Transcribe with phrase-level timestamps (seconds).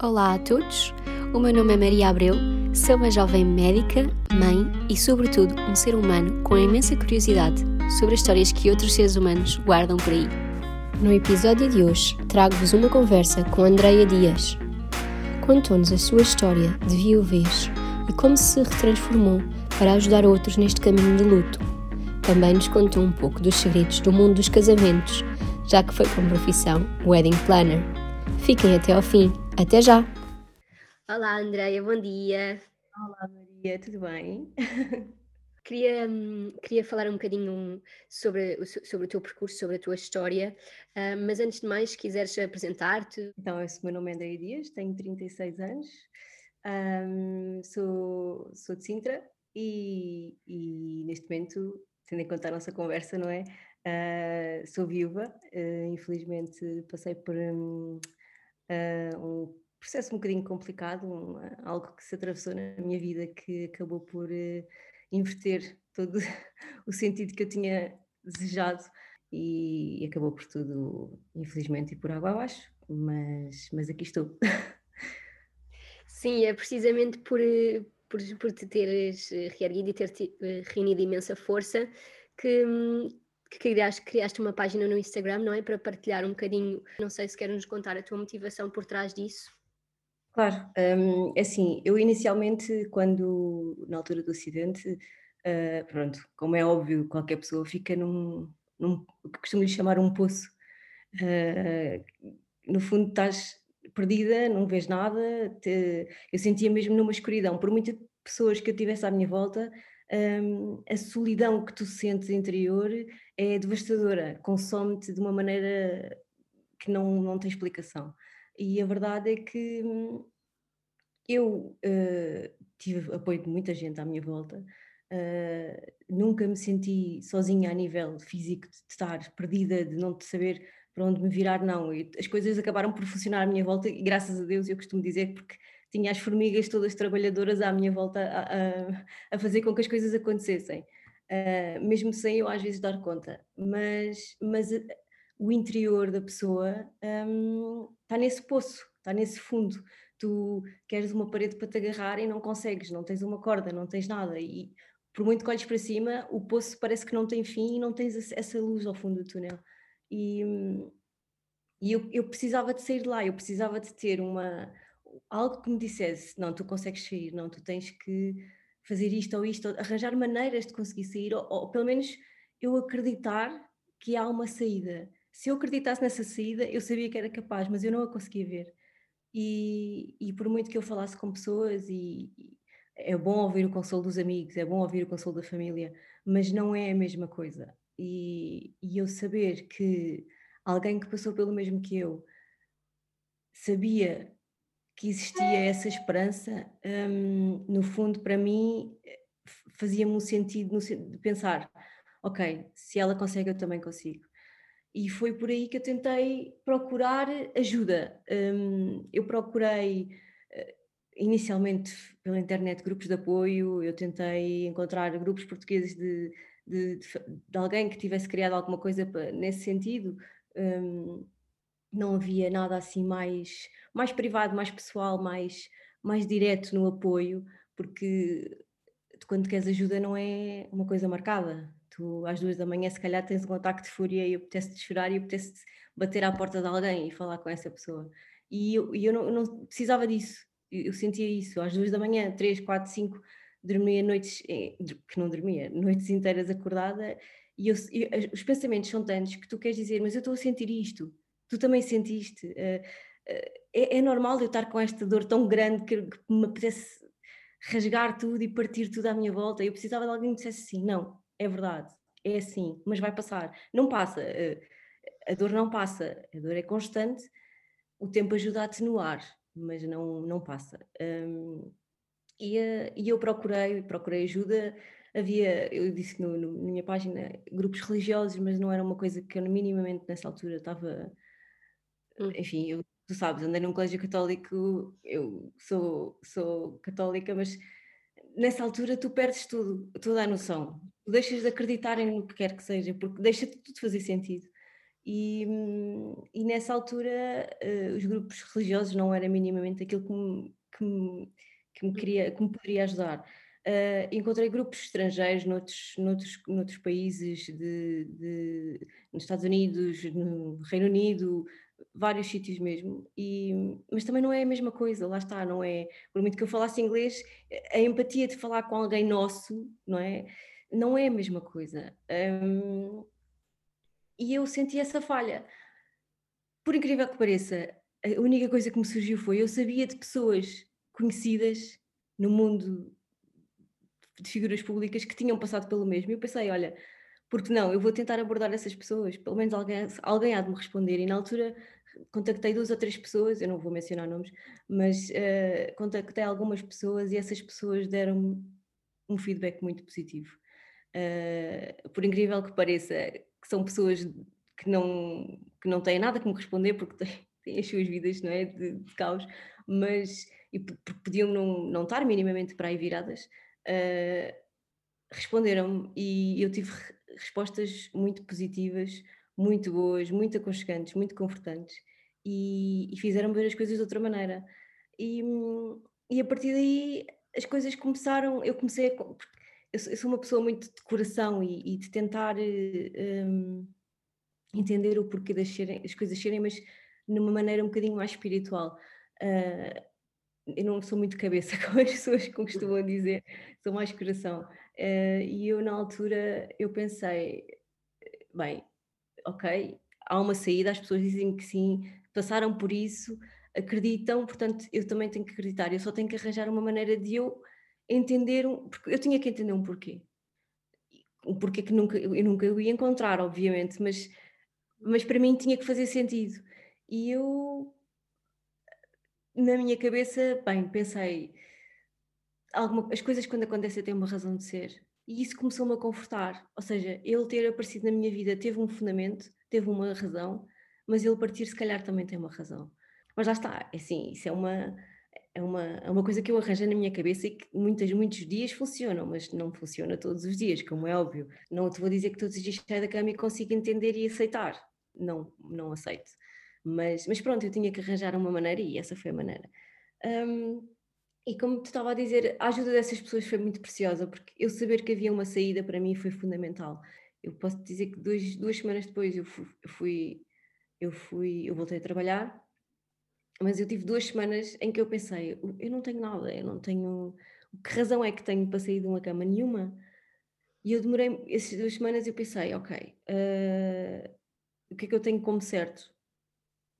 [0.00, 0.94] Olá a todos,
[1.34, 2.36] o meu nome é Maria Abreu,
[2.72, 7.66] sou uma jovem médica, mãe e, sobretudo, um ser humano com imensa curiosidade
[7.98, 10.28] sobre as histórias que outros seres humanos guardam por aí.
[11.00, 14.56] No episódio de hoje, trago-vos uma conversa com Andreia Dias.
[15.44, 17.68] Contou-nos a sua história de viuvez
[18.08, 19.42] e como se retransformou
[19.80, 21.58] para ajudar outros neste caminho de luto.
[22.22, 25.24] Também nos contou um pouco dos segredos do mundo dos casamentos,
[25.66, 27.82] já que foi com profissão wedding planner.
[28.38, 29.32] Fiquem até ao fim.
[29.60, 30.04] Até já!
[31.10, 32.62] Olá, Andreia, bom dia.
[32.96, 34.54] Olá, Maria, tudo bem?
[35.64, 40.56] Queria, hum, queria falar um bocadinho sobre, sobre o teu percurso, sobre a tua história,
[40.96, 43.32] uh, mas antes de mais, se quiseres apresentar-te.
[43.36, 45.86] Então, esse meu nome é Andreia Dias, tenho 36 anos,
[46.64, 49.22] um, sou, sou de Sintra
[49.54, 53.42] e, e, neste momento, tendo em conta a nossa conversa, não é?
[53.84, 58.00] Uh, sou viúva, uh, infelizmente passei por um,
[59.18, 64.00] um processo um bocadinho complicado, um, algo que se atravessou na minha vida que acabou
[64.00, 64.66] por uh,
[65.10, 66.18] inverter todo
[66.86, 68.84] o sentido que eu tinha desejado
[69.32, 74.38] e, acabou por tudo, infelizmente, e por água abaixo, mas, mas aqui estou.
[76.06, 80.12] Sim, é precisamente por, eh, por, por te teres eh, reerguido e ter
[80.74, 81.88] reunido imensa força
[82.36, 83.08] que, hum,
[83.50, 85.62] que criaste, criaste uma página no Instagram, não é?
[85.62, 89.14] Para partilhar um bocadinho, não sei se queres nos contar a tua motivação por trás
[89.14, 89.50] disso.
[90.32, 96.64] Claro, um, é assim, eu inicialmente, quando, na altura do acidente, uh, pronto, como é
[96.64, 100.48] óbvio, qualquer pessoa fica num, num que costumo lhe chamar um poço.
[101.14, 102.04] Uh,
[102.66, 103.56] no fundo estás
[103.94, 105.20] perdida, não vês nada,
[105.60, 109.72] te, eu sentia mesmo numa escuridão, por muitas pessoas que eu tivesse à minha volta,
[110.12, 112.90] um, a solidão que tu sentes interior
[113.36, 116.16] é devastadora, consome-te de uma maneira
[116.78, 118.14] que não, não tem explicação.
[118.58, 120.24] E a verdade é que hum,
[121.28, 124.64] eu uh, tive apoio de muita gente à minha volta,
[125.12, 131.04] uh, nunca me senti sozinha a nível físico de estar perdida, de não saber para
[131.04, 131.90] onde me virar, não.
[132.18, 135.34] As coisas acabaram por funcionar à minha volta e graças a Deus eu costumo dizer
[135.34, 135.56] porque
[135.90, 139.88] tinha as formigas todas trabalhadoras à minha volta a, a, a fazer com que as
[139.88, 140.80] coisas acontecessem,
[141.30, 143.40] uh, mesmo sem eu às vezes dar conta.
[143.56, 144.70] Mas, mas
[145.38, 146.88] o interior da pessoa
[147.26, 149.76] um, está nesse poço, está nesse fundo.
[150.18, 153.86] Tu queres uma parede para te agarrar e não consegues, não tens uma corda, não
[153.86, 154.38] tens nada.
[154.38, 154.72] E
[155.14, 157.92] por muito que olhes para cima, o poço parece que não tem fim e não
[157.92, 159.58] tens essa luz ao fundo do túnel.
[160.10, 160.90] E, hum,
[161.80, 164.72] e eu, eu precisava de sair de lá, eu precisava de ter uma,
[165.30, 168.34] algo que me dissesse: não, tu consegues sair, não, tu tens que
[168.82, 172.08] fazer isto ou isto, ou arranjar maneiras de conseguir sair, ou, ou pelo menos
[172.60, 173.50] eu acreditar
[174.00, 177.84] que há uma saída se eu acreditasse nessa saída, eu sabia que era capaz, mas
[177.84, 178.74] eu não a conseguia ver.
[179.32, 182.58] E, e por muito que eu falasse com pessoas, e, e,
[182.96, 185.94] é bom ouvir o consolo dos amigos, é bom ouvir o consolo da família,
[186.26, 187.72] mas não é a mesma coisa.
[187.96, 190.26] E, e eu saber que
[190.64, 192.24] alguém que passou pelo mesmo que eu
[193.52, 194.36] sabia
[194.98, 198.92] que existia essa esperança, hum, no fundo, para mim,
[199.78, 201.70] fazia-me um sentido de pensar:
[202.20, 204.26] ok, se ela consegue, eu também consigo.
[204.92, 208.20] E foi por aí que eu tentei procurar ajuda.
[208.28, 210.08] Um, eu procurei
[210.52, 210.74] uh,
[211.16, 211.92] inicialmente
[212.24, 216.32] pela internet grupos de apoio, eu tentei encontrar grupos portugueses de,
[216.66, 217.08] de, de,
[217.48, 220.16] de alguém que tivesse criado alguma coisa nesse sentido.
[220.56, 221.24] Um,
[221.92, 225.68] não havia nada assim mais, mais privado, mais pessoal, mais,
[226.02, 227.44] mais direto no apoio,
[227.76, 228.58] porque
[229.26, 233.24] quando queres ajuda não é uma coisa marcada, tu às duas da manhã se calhar
[233.24, 235.64] tens um ataque de fúria e apetece-te chorar e apetece
[235.96, 238.10] bater à porta de alguém e falar com essa pessoa.
[238.50, 242.60] E eu, eu não, não, precisava disso, eu, sentia isso, às duas da manhã, três,
[242.60, 243.20] quatro, cinco,
[243.62, 244.76] dormia noites, eh,
[245.08, 247.18] que não dormia, noites inteiras acordada,
[247.56, 250.36] e eu, eu, os pensamentos são tantos que tu queres dizer, mas eu estou a
[250.36, 251.12] sentir isto,
[251.48, 252.46] tu também sentiste.
[252.46, 256.46] Uh, uh, é, é, normal eu estar com esta dor tão grande que, que me
[256.46, 257.06] apetece
[257.60, 259.64] rasgar tudo e partir tudo à minha volta.
[259.64, 261.92] Eu precisava de alguém que me dissesse assim: não, é verdade,
[262.24, 263.52] é assim, mas vai passar.
[263.72, 264.60] Não passa, eh,
[265.28, 267.22] a dor não passa, a dor é constante,
[267.98, 269.24] o tempo ajuda a atenuar,
[269.54, 270.78] mas não, não passa.
[271.00, 271.72] Um,
[272.40, 274.76] e, eh, e, eu procurei, procurei ajuda.
[275.14, 279.22] Havia, eu disse no, no, na minha página, grupos religiosos, mas não era uma coisa
[279.22, 281.12] que eu minimamente nessa altura estava.
[282.18, 282.30] Hum.
[282.36, 287.58] Enfim, eu, tu sabes, andei num colégio católico, eu sou, sou católica, mas
[288.36, 290.80] nessa altura tu perdes tudo, toda a noção.
[291.04, 294.46] Tu deixas de acreditar em o que quer que seja, porque deixa-te tudo fazer sentido.
[295.04, 295.46] E,
[296.34, 301.32] e nessa altura uh, os grupos religiosos não era minimamente aquilo que me, que me,
[301.72, 303.24] que me, queria, que me poderia ajudar.
[303.66, 310.86] Uh, encontrei grupos estrangeiros noutros, noutros, noutros países, de, de, nos Estados Unidos, no Reino
[310.86, 311.44] Unido,
[311.94, 313.52] vários sítios mesmo, e,
[313.90, 315.88] mas também não é a mesma coisa, lá está, não é?
[316.12, 317.22] Por muito que eu falasse inglês,
[317.72, 320.26] a empatia de falar com alguém nosso, não é?
[320.70, 321.96] Não é a mesma coisa.
[322.42, 323.04] Um,
[324.18, 325.46] e eu senti essa falha.
[326.64, 330.66] Por incrível que pareça, a única coisa que me surgiu foi eu sabia de pessoas
[330.92, 331.78] conhecidas
[332.18, 332.92] no mundo
[334.20, 336.10] de figuras públicas que tinham passado pelo mesmo.
[336.10, 336.76] E eu pensei, olha,
[337.28, 340.56] porque não, eu vou tentar abordar essas pessoas, pelo menos alguém, alguém há de me
[340.56, 340.98] responder.
[340.98, 341.54] E na altura
[342.10, 344.30] contactei duas ou três pessoas, eu não vou mencionar nomes,
[344.68, 348.42] mas uh, contactei algumas pessoas e essas pessoas deram-me
[349.08, 350.34] um feedback muito positivo.
[350.96, 352.94] Uh, por incrível que pareça,
[353.40, 354.04] que são pessoas
[354.56, 357.08] que não, que não têm nada que me responder porque têm,
[357.42, 359.26] têm as suas vidas não é, de, de caos,
[359.66, 363.28] mas e podiam não, não estar minimamente para aí viradas,
[363.68, 364.34] uh,
[365.12, 366.72] responderam-me e eu tive
[367.16, 369.02] respostas muito positivas,
[369.36, 371.76] muito boas, muito aconchegantes, muito confortantes
[372.24, 374.44] e, e fizeram-me ver as coisas de outra maneira.
[374.98, 375.22] E,
[376.10, 377.06] e a partir daí
[377.36, 379.04] as coisas começaram, eu comecei a.
[379.70, 383.68] Eu sou uma pessoa muito de coração e, e de tentar um,
[384.54, 386.58] entender o porquê das, serem, das coisas serem, mas
[387.06, 388.78] numa maneira um bocadinho mais espiritual.
[389.22, 389.82] Uh,
[390.56, 393.22] eu não sou muito cabeça, como as pessoas costumam dizer,
[393.62, 394.42] sou mais coração.
[394.78, 397.44] Uh, e eu, na altura, eu pensei,
[398.32, 398.64] bem,
[399.26, 403.18] ok, há uma saída, as pessoas dizem que sim, passaram por isso,
[403.56, 407.16] acreditam, portanto, eu também tenho que acreditar, eu só tenho que arranjar uma maneira de
[407.16, 407.42] eu
[407.88, 410.00] entender, um, porque eu tinha que entender um porquê.
[411.26, 414.08] Um porquê que nunca, eu nunca ia encontrar, obviamente, mas,
[414.80, 416.42] mas para mim tinha que fazer sentido.
[416.88, 417.74] E eu
[419.38, 421.32] na minha cabeça, bem, pensei,
[422.52, 424.74] alguma, as coisas quando acontecem têm uma razão de ser.
[425.06, 426.44] E isso começou-me a confortar.
[426.56, 430.44] Ou seja, ele ter aparecido na minha vida teve um fundamento, teve uma razão,
[430.86, 432.70] mas ele partir se calhar também tem uma razão.
[433.16, 434.76] Mas lá está, é assim, isso é uma,
[435.34, 438.26] é uma, é uma coisa que eu arranjo na minha cabeça e que muitas, muitos
[438.26, 441.28] dias funcionam, mas não funciona todos os dias, como é óbvio.
[441.50, 444.06] Não te vou dizer que todos os dias saio da cama e consigo entender e
[444.06, 444.60] aceitar.
[444.94, 446.10] Não, não aceito.
[446.68, 449.48] Mas, mas pronto, eu tinha que arranjar uma maneira e essa foi a maneira.
[450.04, 450.68] Um,
[451.26, 454.48] e como te estava a dizer, a ajuda dessas pessoas foi muito preciosa, porque eu
[454.50, 456.80] saber que havia uma saída para mim foi fundamental.
[457.22, 460.22] Eu posso dizer que dois, duas semanas depois eu fui, eu fui,
[460.80, 462.42] eu fui, eu voltei a trabalhar,
[463.40, 466.58] mas eu tive duas semanas em que eu pensei, eu não tenho nada, eu não
[466.58, 467.14] tenho,
[467.64, 469.76] que razão é que tenho para sair de uma cama nenhuma?
[470.64, 474.14] E eu demorei, essas duas semanas eu pensei, ok, uh,
[474.70, 475.92] o que é que eu tenho como certo?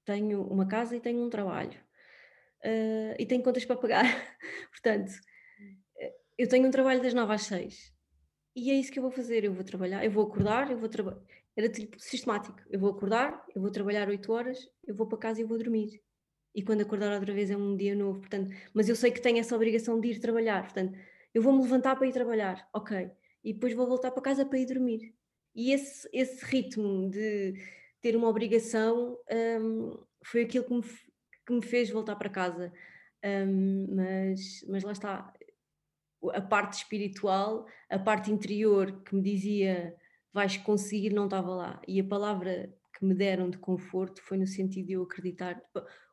[0.09, 1.79] Tenho uma casa e tenho um trabalho
[2.65, 4.05] uh, e tenho contas para pagar.
[4.73, 5.13] Portanto,
[5.99, 7.93] eh, eu tenho um trabalho das 9 às 6
[8.57, 9.45] e é isso que eu vou fazer.
[9.45, 11.21] Eu vou trabalhar, eu vou acordar, eu vou trabalhar.
[11.55, 12.59] Era tipo sistemático.
[12.71, 16.01] Eu vou acordar, eu vou trabalhar 8 horas, eu vou para casa e vou dormir.
[16.55, 19.39] E quando acordar outra vez é um dia novo, portanto, mas eu sei que tenho
[19.39, 20.99] essa obrigação de ir trabalhar, portanto,
[21.35, 23.11] eu vou me levantar para ir trabalhar, ok,
[23.45, 25.15] e depois vou voltar para casa para ir dormir.
[25.55, 27.55] E esse, esse ritmo de
[28.00, 29.17] ter uma obrigação
[29.61, 30.83] um, foi aquilo que me,
[31.47, 32.73] que me, fez voltar para casa.
[33.25, 35.33] Um, mas, mas lá está,
[36.33, 39.95] a parte espiritual, a parte interior que me dizia
[40.33, 41.83] vais conseguir, não estava lá.
[41.87, 45.61] E a palavra que me deram de conforto foi no sentido de eu acreditar,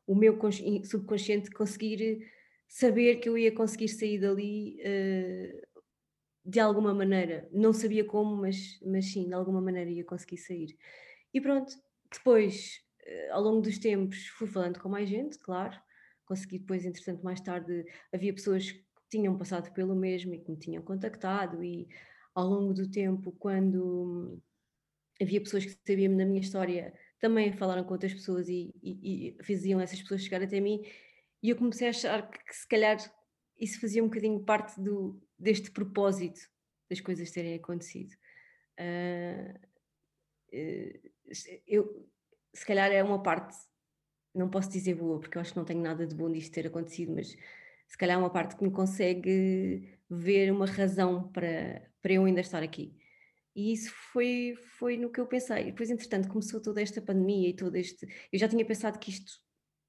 [0.07, 0.37] o meu
[0.83, 2.19] subconsciente conseguir
[2.67, 5.81] saber que eu ia conseguir sair dali uh,
[6.43, 7.49] de alguma maneira.
[7.51, 10.77] Não sabia como, mas, mas sim, de alguma maneira ia conseguir sair.
[11.35, 11.75] E pronto,
[12.09, 15.77] depois, eh, ao longo dos tempos, fui falando com mais gente, claro.
[16.25, 20.57] Consegui depois, entretanto, mais tarde, havia pessoas que tinham passado pelo mesmo e que me
[20.57, 21.89] tinham contactado e
[22.33, 24.41] ao longo do tempo, quando
[25.21, 29.43] havia pessoas que sabiam da minha história, também falaram com outras pessoas e, e, e
[29.43, 30.81] faziam essas pessoas chegar até mim
[31.43, 32.97] e eu comecei a achar que, que se calhar
[33.59, 36.39] isso fazia um bocadinho parte do, deste propósito
[36.89, 38.13] das coisas terem acontecido.
[38.79, 39.53] Uh,
[40.53, 41.14] uh,
[41.67, 42.07] eu,
[42.53, 43.55] se calhar é uma parte,
[44.33, 46.67] não posso dizer boa, porque eu acho que não tenho nada de bom disto ter
[46.67, 47.35] acontecido, mas
[47.87, 52.41] se calhar é uma parte que me consegue ver uma razão para, para eu ainda
[52.41, 52.95] estar aqui.
[53.55, 55.65] E isso foi, foi no que eu pensei.
[55.65, 58.05] Depois, entretanto, começou toda esta pandemia e todo este.
[58.31, 59.31] Eu já tinha pensado que isto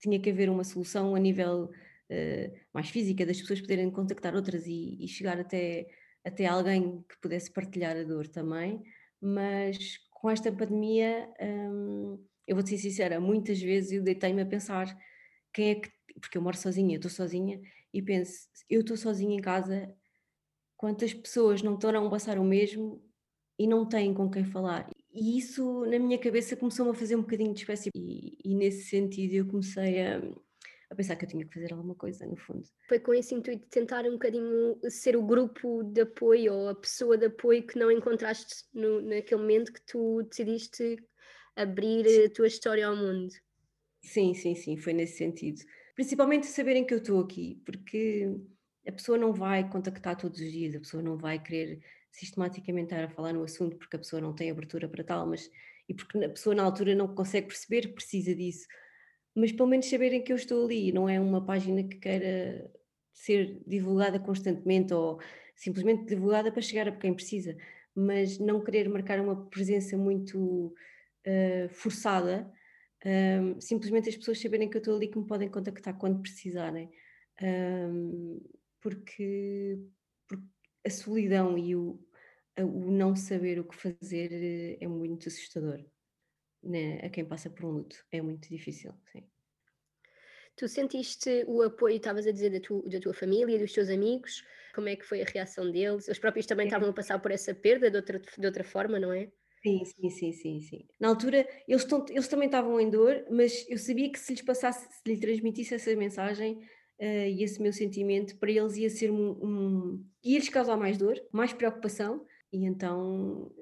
[0.00, 4.66] tinha que haver uma solução a nível uh, mais física, das pessoas poderem contactar outras
[4.66, 5.88] e, e chegar até,
[6.24, 8.82] até alguém que pudesse partilhar a dor também,
[9.20, 12.18] mas com esta pandemia, hum,
[12.48, 14.92] eu vou-te ser sincera, muitas vezes eu deitei-me a pensar
[15.52, 15.88] quem é que.
[16.20, 17.60] Porque eu moro sozinha, eu estou sozinha,
[17.94, 19.94] e penso, eu estou sozinha em casa,
[20.76, 23.00] quantas pessoas não estarão a passar o mesmo
[23.56, 24.90] e não têm com quem falar?
[25.12, 28.88] E isso na minha cabeça começou-me a fazer um bocadinho de espécie, e, e nesse
[28.88, 30.20] sentido eu comecei a
[30.90, 32.62] a pensar que eu tinha que fazer alguma coisa, no fundo.
[32.88, 36.74] Foi com esse intuito de tentar um bocadinho ser o grupo de apoio ou a
[36.74, 40.96] pessoa de apoio que não encontraste no, naquele momento que tu decidiste
[41.56, 42.24] abrir sim.
[42.24, 43.32] a tua história ao mundo.
[44.02, 45.60] Sim, sim, sim, foi nesse sentido.
[45.94, 48.28] Principalmente saberem que eu estou aqui, porque
[48.86, 51.80] a pessoa não vai contactar todos os dias, a pessoa não vai querer
[52.12, 55.50] sistematicamente estar a falar no assunto porque a pessoa não tem abertura para tal, mas
[55.88, 58.66] e porque a pessoa na altura não consegue perceber que precisa disso
[59.36, 62.72] mas pelo menos saberem que eu estou ali, não é uma página que queira
[63.12, 65.20] ser divulgada constantemente ou
[65.54, 67.54] simplesmente divulgada para chegar a quem precisa,
[67.94, 70.74] mas não querer marcar uma presença muito
[71.26, 72.50] uh, forçada,
[73.04, 76.90] um, simplesmente as pessoas saberem que eu estou ali que me podem contactar quando precisarem,
[77.42, 78.40] um,
[78.80, 79.78] porque,
[80.26, 80.46] porque,
[80.84, 82.00] a solidão e o,
[82.58, 85.84] o não saber o que fazer eh, é muito assustador
[86.62, 88.04] né, a quem passa por um luto.
[88.10, 89.28] É muito difícil, sim.
[90.56, 94.42] Tu sentiste o apoio, estavas a dizer, da, tu, da tua família, dos teus amigos?
[94.74, 96.08] Como é que foi a reação deles?
[96.08, 99.12] Os próprios também estavam a passar por essa perda de outra, de outra forma, não
[99.12, 99.30] é?
[99.62, 100.88] Sim, sim, sim, sim, sim.
[101.00, 104.42] Na altura, eles, tão, eles também estavam em dor, mas eu sabia que se lhes
[104.42, 106.58] passasse, se lhes transmitisse essa mensagem
[107.00, 111.20] uh, e esse meu sentimento, para eles ia ser um, um ia-lhes causar mais dor,
[111.32, 113.52] mais preocupação, e então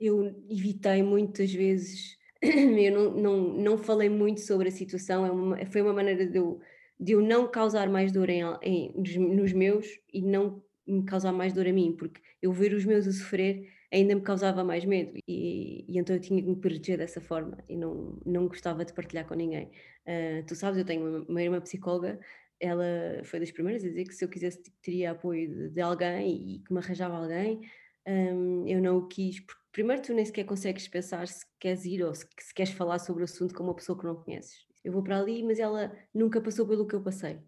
[0.00, 2.16] eu evitei muitas vezes,
[2.86, 6.38] eu não, não, não falei muito sobre a situação, é uma, foi uma maneira de
[6.38, 6.60] eu,
[6.98, 11.52] de eu não causar mais dor em, em, nos meus e não me causar mais
[11.52, 15.16] dor a mim, porque eu ver os meus a sofrer ainda me causava mais medo
[15.26, 18.92] e, e então eu tinha que me proteger dessa forma e não, não gostava de
[18.92, 19.70] partilhar com ninguém.
[20.06, 22.18] Uh, tu sabes, eu tenho uma, uma irmã psicóloga
[22.60, 26.54] ela foi das primeiras a dizer que se eu quisesse teria apoio de, de alguém
[26.54, 27.60] e que me arranjava alguém,
[28.06, 32.02] um, eu não o quis, porque primeiro tu nem sequer consegues pensar se queres ir
[32.04, 34.64] ou se, se queres falar sobre o assunto com uma pessoa que não conheces.
[34.84, 37.40] Eu vou para ali, mas ela nunca passou pelo que eu passei.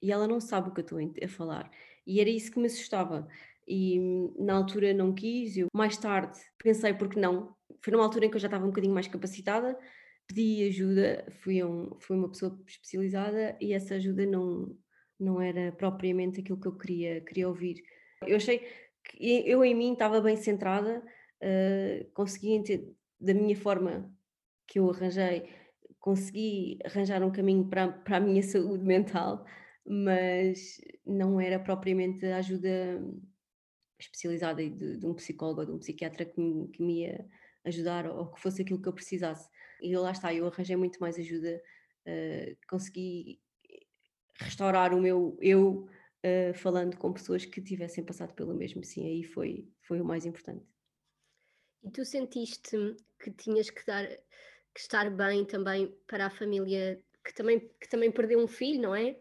[0.00, 1.70] E ela não sabe o que eu estou a falar.
[2.06, 3.26] E era isso que me assustava.
[3.66, 3.98] E
[4.38, 7.54] na altura não quis, eu mais tarde pensei porque não.
[7.82, 9.76] Foi numa altura em que eu já estava um bocadinho mais capacitada,
[10.26, 14.76] pedi ajuda, fui, um, fui uma pessoa especializada e essa ajuda não,
[15.18, 17.82] não era propriamente aquilo que eu queria, queria ouvir.
[18.24, 18.60] Eu achei
[19.04, 21.02] que eu em mim estava bem centrada,
[21.42, 24.12] uh, consegui da minha forma
[24.66, 25.48] que eu arranjei,
[25.98, 29.44] consegui arranjar um caminho para, para a minha saúde mental,
[29.84, 33.02] mas não era propriamente a ajuda
[33.98, 37.26] especializada de, de um psicólogo ou de um psiquiatra que me, que me ia
[37.64, 39.48] ajudar ou que fosse aquilo que eu precisasse.
[39.80, 41.60] E lá está, eu arranjei muito mais ajuda,
[42.06, 43.40] uh, consegui
[44.36, 45.86] restaurar o meu eu
[46.24, 48.84] uh, falando com pessoas que tivessem passado pelo mesmo.
[48.84, 50.71] Sim, aí foi, foi o mais importante.
[51.82, 54.06] E tu sentiste que tinhas que dar
[54.74, 58.94] que estar bem também para a família que também, que também perdeu um filho, não
[58.94, 59.16] é?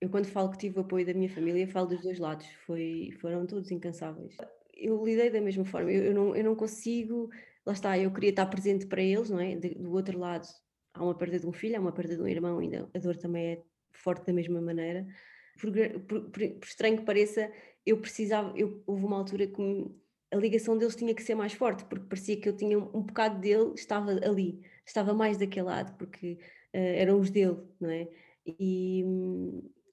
[0.00, 3.10] Eu quando falo que tive o apoio da minha família, falo dos dois lados, foi,
[3.20, 4.36] foram todos incansáveis.
[4.74, 7.30] Eu lidei da mesma forma, eu, eu, não, eu não consigo,
[7.66, 9.56] lá está, eu queria estar presente para eles, não é?
[9.56, 10.46] De, do outro lado,
[10.94, 13.16] há uma perda de um filho, há uma perda de um irmão, ainda a dor
[13.16, 13.62] também é
[13.92, 15.06] forte da mesma maneira,
[15.60, 15.72] por,
[16.06, 17.50] por, por, estranho que pareça,
[17.84, 19.90] eu precisava, eu, houve uma altura que me,
[20.30, 23.02] a ligação deles tinha que ser mais forte, porque parecia que eu tinha um, um
[23.02, 26.38] bocado dele, estava ali, estava mais daquele lado, porque
[26.74, 28.08] uh, eram os dele, não é?
[28.46, 29.04] E,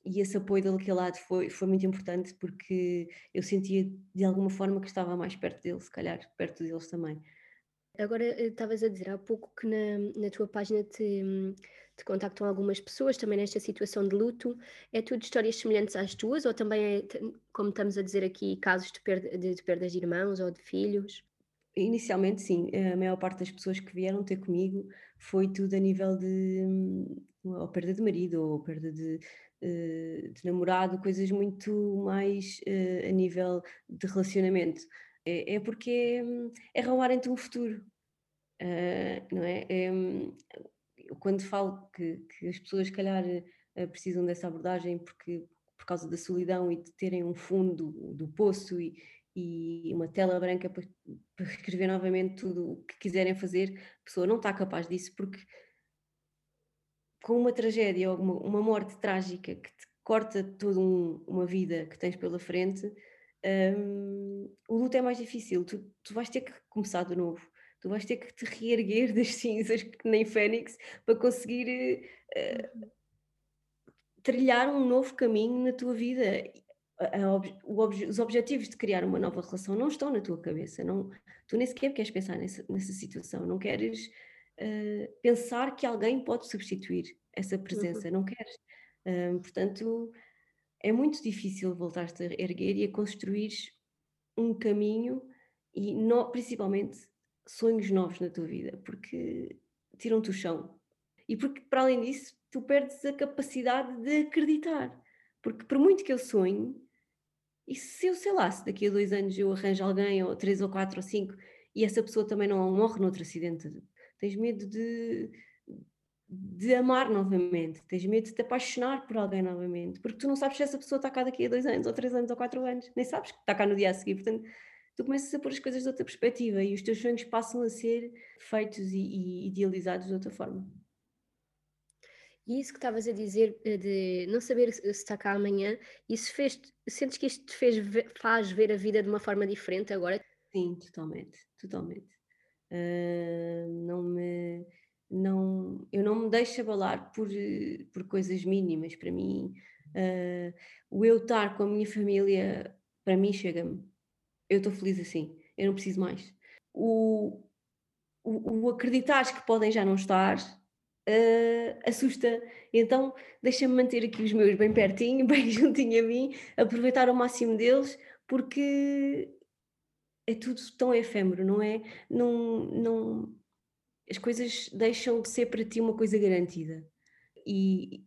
[0.05, 4.79] e esse apoio daquele lado foi, foi muito importante porque eu sentia de alguma forma
[4.79, 7.21] que estava mais perto dele, se calhar perto deles também.
[7.97, 11.23] Agora eh, estavas a dizer há pouco que na, na tua página te,
[11.97, 14.57] te contactam algumas pessoas também nesta situação de luto.
[14.91, 17.07] É tudo histórias semelhantes às tuas ou também é,
[17.53, 20.61] como estamos a dizer aqui, casos de, perda, de, de perdas de irmãos ou de
[20.61, 21.23] filhos?
[21.75, 22.69] Inicialmente, sim.
[22.93, 24.87] A maior parte das pessoas que vieram ter comigo
[25.17, 29.19] foi tudo a nível de hum, ou perda de marido ou perda de,
[29.61, 34.81] eh, de namorado, coisas muito mais uh, a nível de relacionamento.
[35.25, 36.21] É, é porque
[36.73, 37.83] é, é roubarem-te um futuro,
[38.61, 39.65] uh, não é?
[39.69, 39.91] é?
[41.19, 43.23] Quando falo que, que, as pessoas, se calhar,
[43.91, 45.45] precisam dessa abordagem porque
[45.77, 48.95] por causa da solidão e de terem um fundo do, do poço e,
[49.35, 50.83] e uma tela branca para,
[51.35, 55.39] para escrever novamente tudo o que quiserem fazer, a pessoa não está capaz disso porque
[57.21, 61.87] com uma tragédia ou uma, uma morte trágica que te corta toda um, uma vida
[61.87, 62.93] que tens pela frente,
[63.77, 65.65] um, o luto é mais difícil.
[65.65, 67.41] Tu, tu vais ter que começar de novo.
[67.85, 70.75] Tu vais ter que te reerguer das cinzas, que nem Fênix,
[71.05, 72.89] para conseguir uh,
[74.23, 76.51] trilhar um novo caminho na tua vida.
[77.63, 80.83] os objetivos de criar uma nova relação não estão na tua cabeça.
[80.83, 81.11] Não,
[81.47, 83.45] tu nem sequer queres pensar nessa, nessa situação.
[83.45, 84.07] Não queres
[84.59, 88.07] uh, pensar que alguém pode substituir essa presença.
[88.07, 88.13] Uhum.
[88.13, 88.55] Não queres.
[89.05, 90.11] Uh, portanto,
[90.81, 93.51] é muito difícil voltar-te a erguer e a construir
[94.35, 95.21] um caminho
[95.71, 96.97] e no, principalmente
[97.47, 99.57] sonhos novos na tua vida, porque
[99.97, 100.79] tiram-te o chão.
[101.27, 105.03] E porque, para além disso, tu perdes a capacidade de acreditar.
[105.41, 106.75] Porque por muito que eu sonhe,
[107.67, 110.61] e se eu sei lá, se daqui a dois anos eu arranjo alguém, ou três
[110.61, 111.35] ou quatro ou cinco,
[111.75, 113.71] e essa pessoa também não morre noutro acidente,
[114.19, 115.29] tens medo de,
[116.29, 120.57] de amar novamente, tens medo de te apaixonar por alguém novamente, porque tu não sabes
[120.57, 122.89] se essa pessoa está cá daqui a dois anos, ou três anos, ou quatro anos,
[122.95, 124.43] nem sabes que está cá no dia a seguir, portanto
[124.95, 127.69] tu começas a pôr as coisas de outra perspectiva e os teus sonhos passam a
[127.69, 130.65] ser feitos e, e idealizados de outra forma.
[132.47, 136.31] E isso que estavas a dizer eh, de não saber se está cá amanhã, isso
[136.33, 137.77] fez, sentes que isto te fez,
[138.19, 140.23] faz ver a vida de uma forma diferente agora?
[140.51, 142.15] Sim, totalmente, totalmente.
[142.71, 144.65] Uh, não me,
[145.09, 147.27] não, eu não me deixo abalar por,
[147.91, 148.95] por coisas mínimas.
[148.95, 149.53] Para mim,
[149.89, 150.53] uh,
[150.89, 153.83] o eu estar com a minha família, para mim chega-me
[154.49, 156.33] eu estou feliz assim, eu não preciso mais.
[156.73, 157.43] O,
[158.23, 162.41] o, o acreditar que podem já não estar uh, assusta,
[162.73, 167.55] então deixa-me manter aqui os meus bem pertinho, bem juntinho a mim, aproveitar o máximo
[167.55, 167.97] deles,
[168.27, 169.29] porque
[170.27, 171.81] é tudo tão efêmero, não é?
[172.09, 173.35] Não, não,
[174.09, 176.85] as coisas deixam de ser para ti uma coisa garantida.
[177.45, 178.03] E,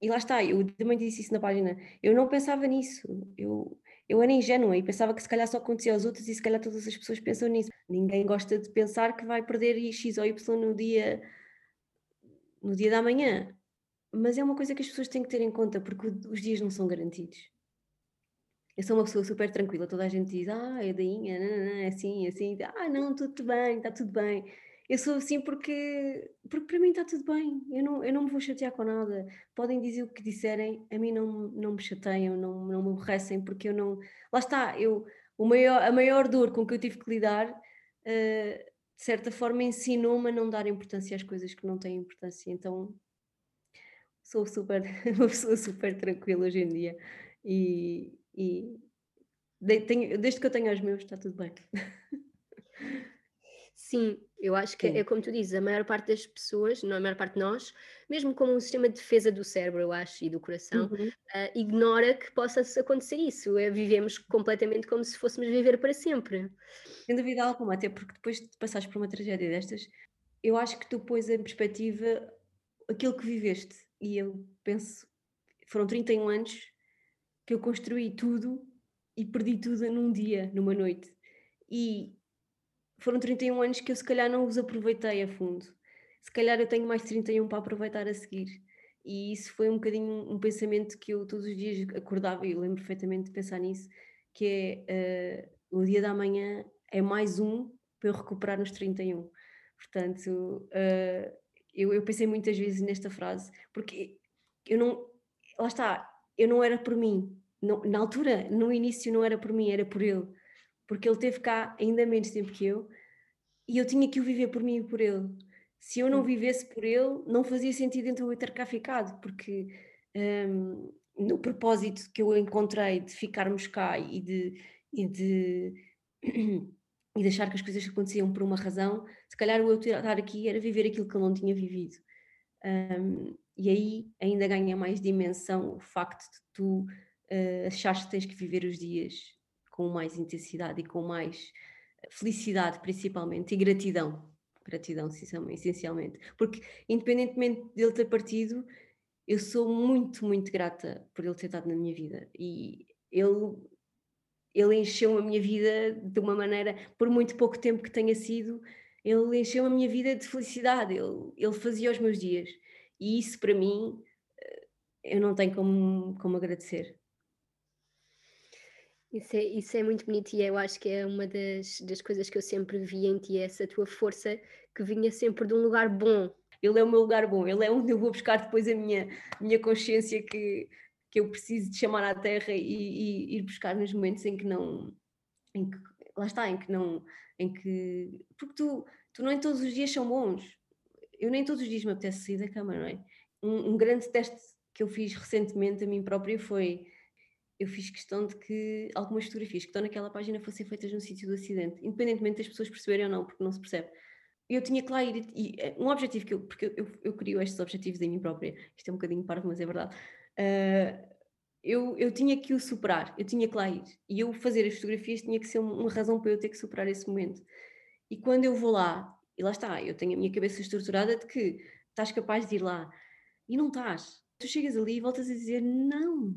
[0.00, 4.22] e lá está, eu também disse isso na página, eu não pensava nisso, eu eu
[4.22, 6.86] era ingênua e pensava que se calhar só acontecia aos outros e se calhar todas
[6.86, 7.70] as pessoas pensam nisso.
[7.88, 11.22] Ninguém gosta de pensar que vai perder X ou Y no dia,
[12.62, 13.54] no dia da manhã.
[14.12, 16.60] Mas é uma coisa que as pessoas têm que ter em conta porque os dias
[16.60, 17.50] não são garantidos.
[18.76, 22.26] Eu sou uma pessoa super tranquila, toda a gente diz, ah, é dainha, é assim,
[22.26, 24.44] é assim, ah, não, tudo bem, está tudo bem
[24.88, 28.30] eu sou assim porque, porque para mim está tudo bem, eu não, eu não me
[28.30, 29.26] vou chatear com nada.
[29.54, 33.42] Podem dizer o que disserem, a mim não, não me chateiam, não, não me aborrecem,
[33.42, 33.98] porque eu não.
[34.32, 35.06] Lá está, eu,
[35.38, 39.62] o maior, a maior dor com que eu tive que lidar, uh, de certa forma,
[39.62, 42.50] ensinou-me a não dar importância às coisas que não têm importância.
[42.50, 42.94] Então
[44.22, 44.82] sou super,
[45.16, 46.96] uma pessoa super tranquila hoje em dia
[47.44, 48.80] e, e
[49.60, 51.52] de, tenho, desde que eu tenho os meus está tudo bem.
[53.74, 56.98] Sim, eu acho que é, é como tu dizes, a maior parte das pessoas, não
[56.98, 57.72] a maior parte de nós,
[58.10, 61.08] mesmo como um sistema de defesa do cérebro, eu acho, e do coração, uhum.
[61.08, 63.56] uh, ignora que possa acontecer isso.
[63.56, 66.50] É, vivemos completamente como se fôssemos viver para sempre.
[67.06, 69.88] Sem dúvida alguma, até porque depois de passares por uma tragédia destas,
[70.42, 72.30] eu acho que tu pões em perspectiva
[72.86, 73.74] aquilo que viveste.
[73.98, 75.06] E eu penso,
[75.68, 76.70] foram 31 anos
[77.46, 78.62] que eu construí tudo
[79.16, 81.16] e perdi tudo num dia, numa noite.
[81.70, 82.14] E
[82.98, 85.64] foram 31 anos que eu se calhar não os aproveitei a fundo.
[86.22, 88.62] Se calhar eu tenho mais de 31 para aproveitar a seguir.
[89.04, 92.60] E isso foi um bocadinho um pensamento que eu todos os dias acordava e eu
[92.60, 93.88] lembro perfeitamente de pensar nisso,
[94.32, 99.28] que é uh, o dia da manhã é mais um para eu recuperar nos 31.
[99.76, 101.36] Portanto, uh,
[101.74, 104.16] eu, eu pensei muitas vezes nesta frase, porque
[104.66, 105.06] eu não,
[105.58, 107.38] lá está, eu não era por mim.
[107.60, 110.26] Não, na altura, no início, não era por mim, era por ele
[110.86, 112.88] porque ele teve cá ainda menos tempo que eu
[113.68, 115.28] e eu tinha que o viver por mim e por ele.
[115.80, 119.68] Se eu não vivesse por ele, não fazia sentido então eu ter cá ficado, porque
[120.16, 124.60] um, no propósito que eu encontrei de ficarmos cá e de,
[124.92, 125.74] e de
[127.16, 130.18] e de achar que as coisas aconteciam por uma razão, se calhar o eu estar
[130.18, 131.96] aqui era viver aquilo que ele não tinha vivido.
[132.64, 138.26] Um, e aí ainda ganha mais dimensão o facto de tu uh, achares que tens
[138.26, 139.14] que viver os dias
[139.74, 141.52] com mais intensidade e com mais
[142.08, 144.32] felicidade, principalmente, e gratidão.
[144.64, 146.16] Gratidão, essencialmente.
[146.38, 148.64] Porque, independentemente dele ter partido,
[149.26, 152.30] eu sou muito, muito grata por ele ter estado na minha vida.
[152.38, 153.56] E ele,
[154.54, 158.62] ele encheu a minha vida de uma maneira, por muito pouco tempo que tenha sido,
[159.04, 160.94] ele encheu a minha vida de felicidade.
[160.94, 162.48] Ele, ele fazia os meus dias.
[163.00, 164.00] E isso, para mim,
[164.40, 164.66] eh,
[165.16, 166.96] eu não tenho como, como agradecer.
[169.14, 172.28] Isso é, isso é muito bonito e eu acho que é uma das, das coisas
[172.28, 174.36] que eu sempre vi em ti, essa tua força
[174.74, 176.34] que vinha sempre de um lugar bom.
[176.60, 179.06] Ele é o meu lugar bom, ele é onde eu vou buscar depois a minha,
[179.40, 180.68] minha consciência que,
[181.12, 184.44] que eu preciso de chamar à terra e, e ir buscar nos momentos em que
[184.44, 184.92] não.
[185.54, 185.78] Em que,
[186.16, 187.04] lá está, em que não.
[187.38, 190.58] Em que, porque tu, tu nem todos os dias são bons.
[191.20, 192.98] Eu nem todos os dias me apetece sair da cama, não é?
[193.40, 194.36] Um, um grande teste
[194.74, 196.84] que eu fiz recentemente a mim própria foi
[197.58, 201.28] eu fiz questão de que algumas fotografias que estão naquela página fossem feitas no sítio
[201.28, 203.88] do acidente, independentemente das pessoas perceberem ou não, porque não se percebe.
[204.48, 207.40] Eu tinha que lá ir, e eh, um objetivo que eu, porque eu, eu crio
[207.40, 209.96] estes objetivos em mim própria, isto é um bocadinho parvo, mas é verdade.
[210.38, 211.14] Uh,
[211.62, 213.84] eu, eu tinha que o superar, eu tinha que lá ir.
[214.08, 216.86] E eu fazer as fotografias tinha que ser uma razão para eu ter que superar
[216.88, 217.42] esse momento.
[218.10, 221.26] E quando eu vou lá, e lá está, eu tenho a minha cabeça estruturada de
[221.26, 222.90] que estás capaz de ir lá,
[223.48, 224.22] e não estás.
[224.38, 226.34] Tu chegas ali e voltas a dizer: não,